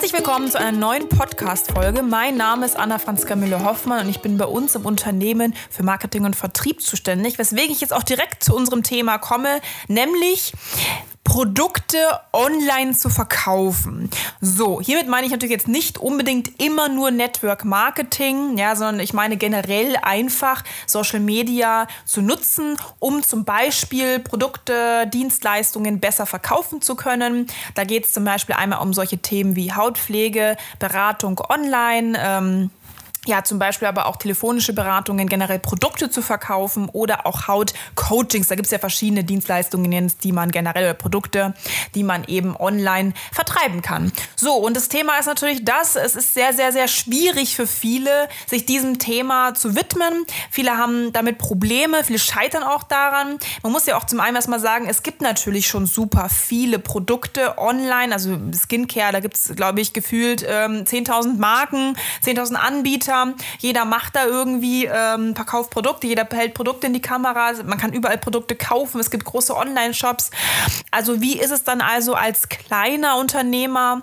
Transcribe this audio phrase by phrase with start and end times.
[0.00, 2.02] Herzlich willkommen zu einer neuen Podcast-Folge.
[2.02, 6.24] Mein Name ist Anna Franziska Müller-Hoffmann und ich bin bei uns im Unternehmen für Marketing
[6.24, 10.54] und Vertrieb zuständig, weswegen ich jetzt auch direkt zu unserem Thema komme, nämlich
[11.24, 11.98] Produkte
[12.32, 14.10] online zu verkaufen.
[14.40, 19.12] So, hiermit meine ich natürlich jetzt nicht unbedingt immer nur Network Marketing, ja, sondern ich
[19.12, 26.96] meine generell einfach Social Media zu nutzen, um zum Beispiel Produkte, Dienstleistungen besser verkaufen zu
[26.96, 27.46] können.
[27.74, 32.18] Da geht es zum Beispiel einmal um solche Themen wie Hautpflege, Beratung online.
[32.20, 32.70] Ähm,
[33.26, 38.48] ja, zum Beispiel aber auch telefonische Beratungen, generell Produkte zu verkaufen oder auch Hautcoachings.
[38.48, 41.52] Da gibt es ja verschiedene Dienstleistungen, die man generell oder Produkte,
[41.94, 44.10] die man eben online vertreiben kann.
[44.36, 48.28] So, und das Thema ist natürlich das, es ist sehr, sehr, sehr schwierig für viele,
[48.46, 50.24] sich diesem Thema zu widmen.
[50.50, 53.38] Viele haben damit Probleme, viele scheitern auch daran.
[53.62, 57.58] Man muss ja auch zum einen erstmal sagen, es gibt natürlich schon super viele Produkte
[57.58, 63.09] online, also Skincare, da gibt es, glaube ich, gefühlt ähm, 10.000 Marken, 10.000 Anbieter.
[63.10, 63.44] Anbieter.
[63.58, 67.52] Jeder macht da irgendwie, ähm, verkauft Produkte, jeder hält Produkte in die Kamera.
[67.64, 69.00] Man kann überall Produkte kaufen.
[69.00, 70.30] Es gibt große Online-Shops.
[70.90, 74.02] Also wie ist es dann also als kleiner Unternehmer?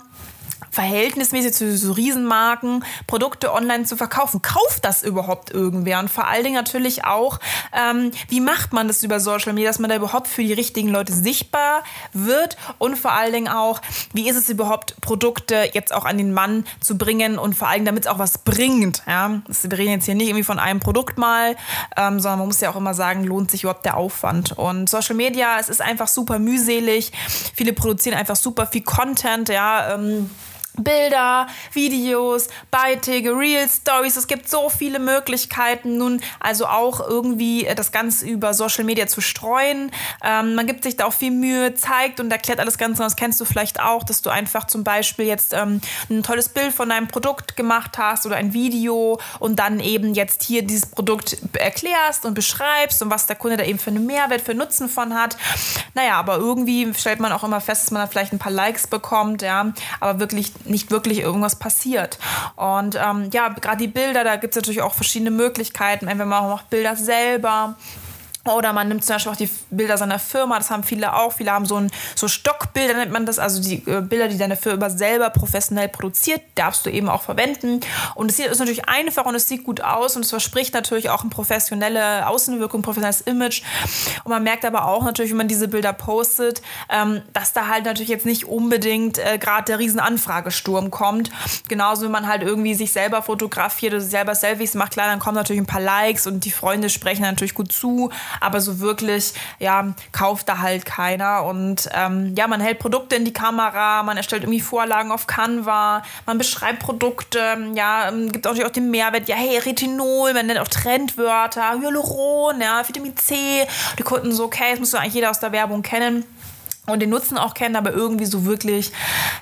[0.77, 4.43] Verhältnismäßig zu so Riesenmarken Produkte online zu verkaufen.
[4.43, 5.97] Kauft das überhaupt irgendwer?
[5.97, 7.39] Und vor allen Dingen natürlich auch,
[7.73, 10.89] ähm, wie macht man das über Social Media, dass man da überhaupt für die richtigen
[10.89, 11.81] Leute sichtbar
[12.13, 12.57] wird?
[12.77, 13.81] Und vor allen Dingen auch,
[14.13, 17.83] wie ist es überhaupt, Produkte jetzt auch an den Mann zu bringen und vor allem,
[17.83, 19.01] damit es auch was bringt?
[19.07, 19.41] Ja?
[19.47, 21.55] Wir reden jetzt hier nicht irgendwie von einem Produkt mal,
[21.97, 24.51] ähm, sondern man muss ja auch immer sagen, lohnt sich überhaupt der Aufwand?
[24.51, 27.11] Und Social Media, es ist einfach super mühselig.
[27.55, 29.95] Viele produzieren einfach super viel Content, ja.
[29.95, 30.29] Ähm,
[30.77, 34.15] Bilder, Videos, Beiträge, Real Stories.
[34.15, 39.21] Es gibt so viele Möglichkeiten, nun also auch irgendwie das Ganze über Social Media zu
[39.21, 39.91] streuen.
[40.23, 43.03] Ähm, man gibt sich da auch viel Mühe, zeigt und erklärt alles Ganze.
[43.03, 46.73] Das kennst du vielleicht auch, dass du einfach zum Beispiel jetzt ähm, ein tolles Bild
[46.73, 51.37] von deinem Produkt gemacht hast oder ein Video und dann eben jetzt hier dieses Produkt
[51.53, 55.13] erklärst und beschreibst und was der Kunde da eben für einen Mehrwert, für Nutzen von
[55.15, 55.37] hat.
[55.93, 58.87] Naja, aber irgendwie stellt man auch immer fest, dass man da vielleicht ein paar Likes
[58.87, 62.17] bekommt, ja, aber wirklich nicht wirklich irgendwas passiert.
[62.55, 66.07] Und ähm, ja, gerade die Bilder, da gibt es natürlich auch verschiedene Möglichkeiten.
[66.07, 67.75] Entweder man macht Bilder selber
[68.49, 71.33] oder man nimmt zum Beispiel auch die Bilder seiner Firma, das haben viele auch.
[71.33, 74.55] Viele haben so ein so Stockbilder, nennt man das, also die äh, Bilder, die deine
[74.55, 77.81] Firma selber professionell produziert, darfst du eben auch verwenden.
[78.15, 81.21] Und es ist natürlich einfach und es sieht gut aus und es verspricht natürlich auch
[81.21, 83.63] eine professionelle Außenwirkung, professionelles Image.
[84.23, 87.85] Und man merkt aber auch natürlich, wenn man diese Bilder postet, ähm, dass da halt
[87.85, 91.31] natürlich jetzt nicht unbedingt äh, gerade der riesen Anfragesturm kommt.
[91.67, 95.35] Genauso, wenn man halt irgendwie sich selber fotografiert oder selber Selfies macht, klar, dann kommen
[95.35, 98.09] natürlich ein paar Likes und die Freunde sprechen natürlich gut zu
[98.39, 101.43] aber so wirklich, ja, kauft da halt keiner.
[101.45, 106.03] Und ähm, ja, man hält Produkte in die Kamera, man erstellt irgendwie Vorlagen auf Canva,
[106.25, 110.59] man beschreibt Produkte, ja, ähm, gibt natürlich auch den Mehrwert, ja, hey, Retinol, man nennt
[110.59, 113.65] auch Trendwörter, Hyaluron, ja, Vitamin C.
[113.97, 116.23] Die Kunden so, okay, das muss eigentlich jeder aus der Werbung kennen
[116.87, 118.91] und den Nutzen auch kennen, aber irgendwie so wirklich,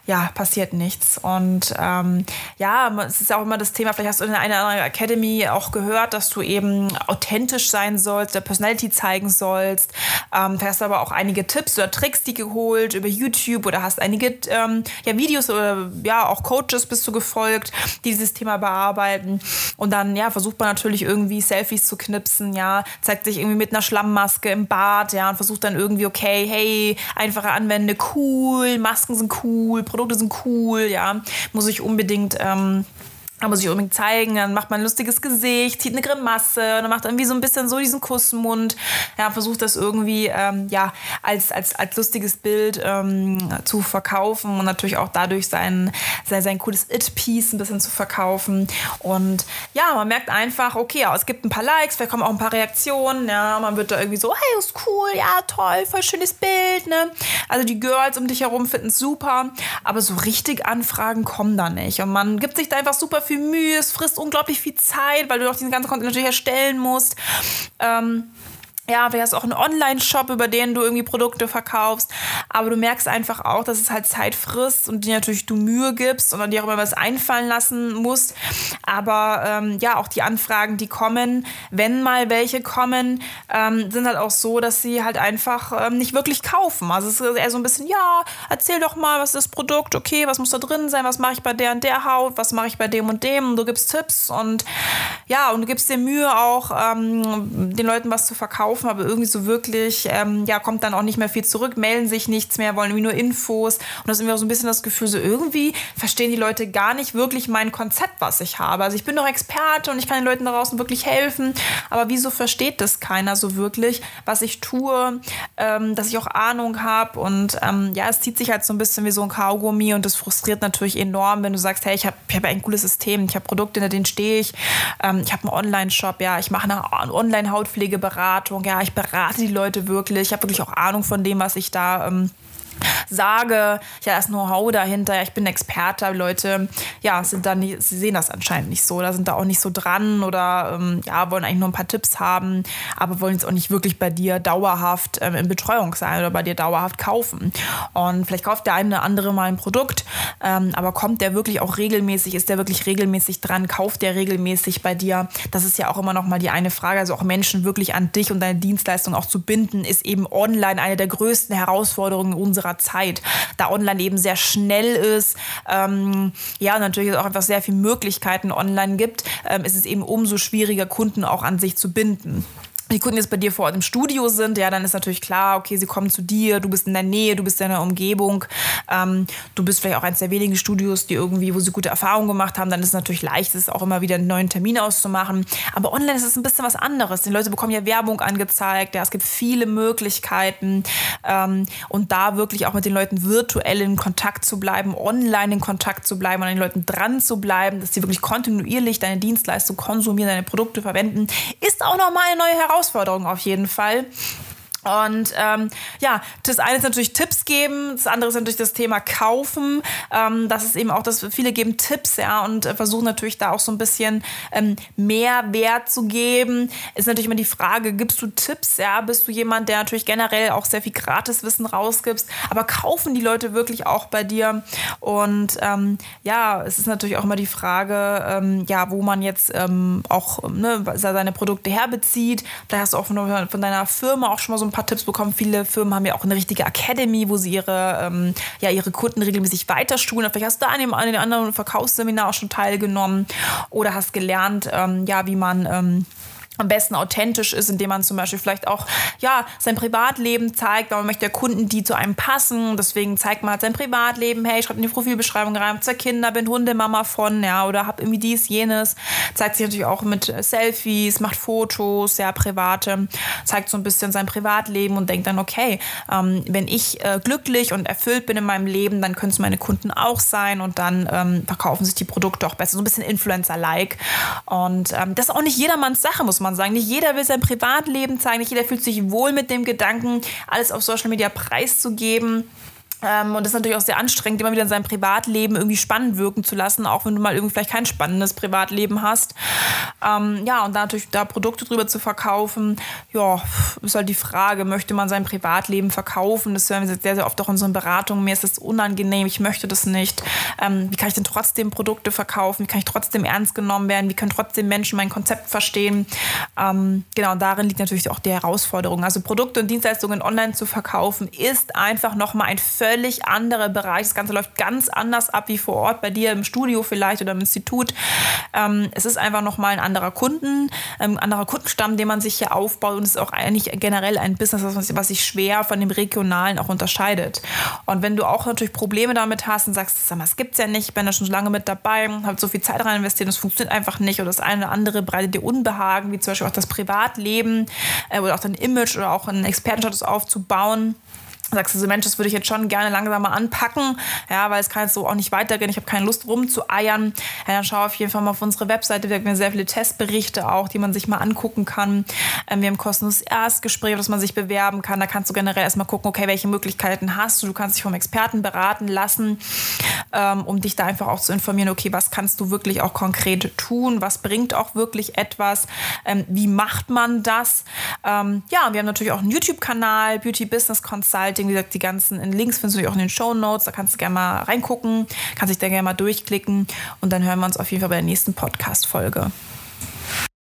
[0.05, 1.17] ja, passiert nichts.
[1.17, 2.25] Und ähm,
[2.57, 5.71] ja, es ist auch immer das Thema, vielleicht hast du in einer anderen Academy auch
[5.71, 9.93] gehört, dass du eben authentisch sein sollst, der Personality zeigen sollst.
[10.33, 14.39] Ähm, hast aber auch einige Tipps oder Tricks, die geholt über YouTube oder hast einige
[14.49, 17.71] ähm, ja, Videos oder ja, auch Coaches bist du gefolgt,
[18.03, 19.39] die dieses Thema bearbeiten.
[19.77, 23.71] Und dann, ja, versucht man natürlich irgendwie Selfies zu knipsen, ja, zeigt sich irgendwie mit
[23.71, 28.77] einer Schlammmaske im Bad, ja, und versucht dann irgendwie, okay, hey, ein einfache Anwände cool,
[28.77, 31.21] Masken sind cool, Produkte sind cool, ja,
[31.51, 32.85] muss ich unbedingt ähm,
[33.45, 36.81] da muss ich unbedingt zeigen, dann macht man ein lustiges Gesicht, zieht eine Grimasse und
[36.81, 38.75] dann macht irgendwie so ein bisschen so diesen Kussmund.
[39.19, 44.65] Ja, versucht das irgendwie ähm, ja, als, als, als lustiges Bild ähm, zu verkaufen und
[44.65, 45.91] natürlich auch dadurch sein,
[46.27, 48.67] sein, sein cooles It-Piece ein bisschen zu verkaufen.
[48.97, 52.31] Und ja, man merkt einfach, okay, ja, es gibt ein paar Likes, vielleicht kommen auch
[52.31, 56.01] ein paar Reaktionen, ja, man wird da irgendwie so, hey, ist cool, ja, toll, voll
[56.01, 57.11] schönes Bild, ne?
[57.47, 59.51] Also die Girls um dich herum finden es super,
[59.83, 62.01] aber so richtig Anfragen kommen da nicht.
[62.01, 65.39] Und man gibt sich da einfach super viel Mühe, es frisst unglaublich viel Zeit, weil
[65.39, 67.15] du auch diesen ganzen Content natürlich erstellen musst.
[67.79, 68.31] Ähm,
[68.89, 72.11] ja, du hast auch einen Online-Shop, über den du irgendwie Produkte verkaufst,
[72.49, 75.95] aber du merkst einfach auch, dass es halt Zeit frisst und dir natürlich du Mühe
[75.95, 78.35] gibst und dir auch immer was einfallen lassen musst.
[78.83, 84.17] Aber ähm, ja, auch die Anfragen, die kommen, wenn mal welche kommen, ähm, sind halt
[84.17, 86.91] auch so, dass sie halt einfach ähm, nicht wirklich kaufen.
[86.91, 89.95] Also es ist eher so ein bisschen, ja, erzähl doch mal, was ist das Produkt,
[89.95, 92.51] okay, was muss da drin sein, was mache ich bei der und der Haut, was
[92.51, 93.49] mache ich bei dem und dem?
[93.49, 94.63] Und du gibst Tipps und
[95.25, 99.03] ja, und du gibst dir Mühe auch, ähm, den Leuten was zu verkaufen laufen, aber
[99.03, 102.57] irgendwie so wirklich, ähm, ja, kommt dann auch nicht mehr viel zurück, melden sich nichts
[102.57, 103.77] mehr, wollen irgendwie nur Infos.
[103.77, 106.93] Und das ist auch so ein bisschen das Gefühl, so irgendwie verstehen die Leute gar
[106.93, 108.83] nicht wirklich mein Konzept, was ich habe.
[108.83, 111.53] Also ich bin doch Experte und ich kann den Leuten da draußen wirklich helfen,
[111.89, 115.21] aber wieso versteht das keiner so wirklich, was ich tue,
[115.57, 118.77] ähm, dass ich auch Ahnung habe und ähm, ja, es zieht sich halt so ein
[118.77, 122.05] bisschen wie so ein Kaugummi und das frustriert natürlich enorm, wenn du sagst, hey, ich
[122.05, 124.53] habe ich hab ein cooles System, ich habe Produkte, hinter denen stehe ich,
[125.01, 129.87] ähm, ich habe einen Online-Shop, ja, ich mache eine Online-Hautpflegeberatung, ja, ich berate die Leute
[129.87, 132.29] wirklich, ich habe wirklich auch Ahnung von dem, was ich da ähm,
[133.09, 136.67] sage, ja, das Know-how dahinter, ich bin Experte, Leute,
[137.01, 139.59] ja, sind da nicht, sie sehen das anscheinend nicht so, da sind da auch nicht
[139.59, 142.63] so dran oder ähm, ja, wollen eigentlich nur ein paar Tipps haben,
[142.95, 146.43] aber wollen jetzt auch nicht wirklich bei dir dauerhaft ähm, in Betreuung sein oder bei
[146.43, 147.51] dir dauerhaft kaufen.
[147.93, 150.05] Und vielleicht kauft der eine oder andere mal ein Produkt,
[150.43, 154.81] ähm, aber kommt der wirklich auch regelmäßig, ist der wirklich regelmäßig dran, kauft der regelmäßig
[154.81, 155.27] bei dir?
[155.51, 158.11] Das ist ja auch immer noch mal die eine Frage, also auch Menschen wirklich an
[158.11, 162.74] dich und deine Dienstleistung auch zu binden, ist eben online eine der größten Herausforderungen unserer
[162.75, 163.21] unserer Zeit,
[163.57, 165.37] da online eben sehr schnell ist,
[165.67, 170.37] ähm, ja, natürlich auch einfach sehr viele Möglichkeiten online gibt, ähm, ist es eben umso
[170.37, 172.45] schwieriger, Kunden auch an sich zu binden
[172.91, 175.57] die Kunden jetzt bei dir vor Ort im Studio sind, ja, dann ist natürlich klar,
[175.57, 178.45] okay, sie kommen zu dir, du bist in der Nähe, du bist in der Umgebung,
[178.91, 182.27] ähm, du bist vielleicht auch eines der wenigen Studios, die irgendwie, wo sie gute Erfahrungen
[182.27, 185.45] gemacht haben, dann ist es natürlich leicht, es auch immer wieder einen neuen Termin auszumachen.
[185.73, 187.23] Aber online ist es ein bisschen was anderes.
[187.23, 190.83] Die Leute bekommen ja Werbung angezeigt, ja, es gibt viele Möglichkeiten
[191.23, 195.59] ähm, und da wirklich auch mit den Leuten virtuell in Kontakt zu bleiben, online in
[195.59, 199.17] Kontakt zu bleiben und an den Leuten dran zu bleiben, dass sie wirklich kontinuierlich deine
[199.17, 201.25] Dienstleistung konsumieren, deine Produkte verwenden,
[201.65, 202.74] ist auch nochmal eine neue Herausforderung.
[202.75, 204.05] Herausforderung auf jeden Fall.
[204.85, 208.99] Und ähm, ja, das eine ist natürlich Tipps geben, das andere ist natürlich das Thema
[208.99, 209.81] Kaufen.
[210.11, 213.51] Ähm, das ist eben auch, dass viele geben Tipps, ja, und äh, versuchen natürlich da
[213.51, 216.69] auch so ein bisschen ähm, mehr Wert zu geben.
[216.93, 220.51] Ist natürlich immer die Frage, gibst du Tipps, ja, bist du jemand, der natürlich generell
[220.51, 224.63] auch sehr viel Gratiswissen rausgibst, aber kaufen die Leute wirklich auch bei dir?
[224.99, 229.51] Und ähm, ja, es ist natürlich auch immer die Frage, ähm, ja, wo man jetzt
[229.55, 232.43] ähm, auch ne, seine Produkte herbezieht.
[232.67, 235.05] Da hast du auch von, von deiner Firma auch schon mal so ein paar Tipps
[235.05, 235.33] bekommen.
[235.33, 239.21] Viele Firmen haben ja auch eine richtige Academy, wo sie ihre, ähm, ja, ihre Kunden
[239.21, 240.29] regelmäßig weiterschulen.
[240.31, 243.25] Vielleicht hast du an dem, an dem anderen Verkaufsseminar auch schon teilgenommen
[243.69, 246.05] oder hast gelernt, ähm, ja, wie man ähm,
[246.57, 248.85] am besten authentisch ist, indem man zum Beispiel vielleicht auch
[249.19, 252.77] ja sein Privatleben zeigt, weil man möchte ja Kunden, die zu einem passen.
[252.77, 254.45] Deswegen zeigt man halt sein Privatleben.
[254.45, 257.99] Hey, ich schreibe in die Profilbeschreibung rein, zwei Kinder, bin Hundemama von, ja, oder hab
[257.99, 258.95] irgendwie dies, jenes.
[259.33, 263.07] Zeigt sich natürlich auch mit Selfies, macht Fotos, ja, private,
[263.43, 265.79] zeigt so ein bisschen sein Privatleben und denkt dann, okay,
[266.11, 269.57] ähm, wenn ich äh, glücklich und erfüllt bin in meinem Leben, dann können es meine
[269.57, 272.73] Kunden auch sein und dann ähm, verkaufen sich die Produkte auch besser.
[272.73, 273.97] So ein bisschen Influencer-like.
[274.45, 276.73] Und ähm, das ist auch nicht jedermanns Sache, muss man man sagen.
[276.73, 280.71] Nicht jeder will sein Privatleben zeigen, nicht jeder fühlt sich wohl mit dem Gedanken, alles
[280.71, 282.49] auf Social Media preiszugeben.
[283.05, 286.17] Ähm, und das ist natürlich auch sehr anstrengend, immer wieder in seinem Privatleben irgendwie spannend
[286.17, 289.35] wirken zu lassen, auch wenn du mal irgendwie vielleicht kein spannendes Privatleben hast.
[290.03, 292.77] Ähm, ja, und da natürlich da Produkte drüber zu verkaufen,
[293.13, 293.41] ja,
[293.81, 296.53] ist halt die Frage, möchte man sein Privatleben verkaufen?
[296.53, 298.23] Das hören wir sehr, sehr oft auch in unseren Beratungen.
[298.23, 300.23] Mir ist das unangenehm, ich möchte das nicht.
[300.61, 302.63] Ähm, wie kann ich denn trotzdem Produkte verkaufen?
[302.63, 304.09] Wie kann ich trotzdem ernst genommen werden?
[304.09, 306.07] Wie können trotzdem Menschen mein Konzept verstehen?
[306.57, 309.03] Ähm, genau, und darin liegt natürlich auch die Herausforderung.
[309.03, 314.03] Also Produkte und Dienstleistungen online zu verkaufen, ist einfach nochmal ein völlig völlig anderer Bereich.
[314.03, 317.33] Das Ganze läuft ganz anders ab wie vor Ort bei dir im Studio vielleicht oder
[317.33, 317.93] im Institut.
[318.53, 320.69] Ähm, es ist einfach nochmal ein anderer Kunden,
[321.01, 324.17] ähm, ein anderer Kundenstamm, den man sich hier aufbaut und es ist auch eigentlich generell
[324.17, 327.41] ein Business, was sich schwer von dem regionalen auch unterscheidet.
[327.85, 330.59] Und wenn du auch natürlich Probleme damit hast und sagst, sag mal, es gibt es
[330.59, 332.97] ja nicht, ich bin da schon so lange mit dabei, habe so viel Zeit rein
[332.97, 336.31] investiert, das funktioniert einfach nicht oder das eine oder andere bereitet dir Unbehagen, wie zum
[336.31, 337.65] Beispiel auch das Privatleben
[338.09, 340.95] äh, oder auch dein Image oder auch einen Expertenstatus aufzubauen
[341.55, 344.61] sagst du so, Mensch, das würde ich jetzt schon gerne langsam mal anpacken, ja, weil
[344.61, 347.13] es kann jetzt so auch nicht weitergehen, ich habe keine Lust rumzueiern,
[347.47, 350.51] ja, dann schau auf jeden Fall mal auf unsere Webseite, wir haben sehr viele Testberichte
[350.51, 352.05] auch, die man sich mal angucken kann.
[352.47, 355.63] Ähm, wir haben kostenloses Erstgespräch, auf das man sich bewerben kann, da kannst du generell
[355.63, 359.39] erstmal gucken, okay, welche Möglichkeiten hast du, du kannst dich vom Experten beraten lassen,
[360.13, 363.57] ähm, um dich da einfach auch zu informieren, okay, was kannst du wirklich auch konkret
[363.57, 365.67] tun, was bringt auch wirklich etwas,
[366.05, 367.63] ähm, wie macht man das?
[368.03, 371.49] Ähm, ja, wir haben natürlich auch einen YouTube-Kanal, Beauty Business Consult, Consulting.
[371.49, 373.65] Wie gesagt, die ganzen Links findest du auch in den Show Notes.
[373.65, 376.67] Da kannst du gerne mal reingucken, kannst dich da gerne mal durchklicken
[377.01, 379.31] und dann hören wir uns auf jeden Fall bei der nächsten Podcast-Folge.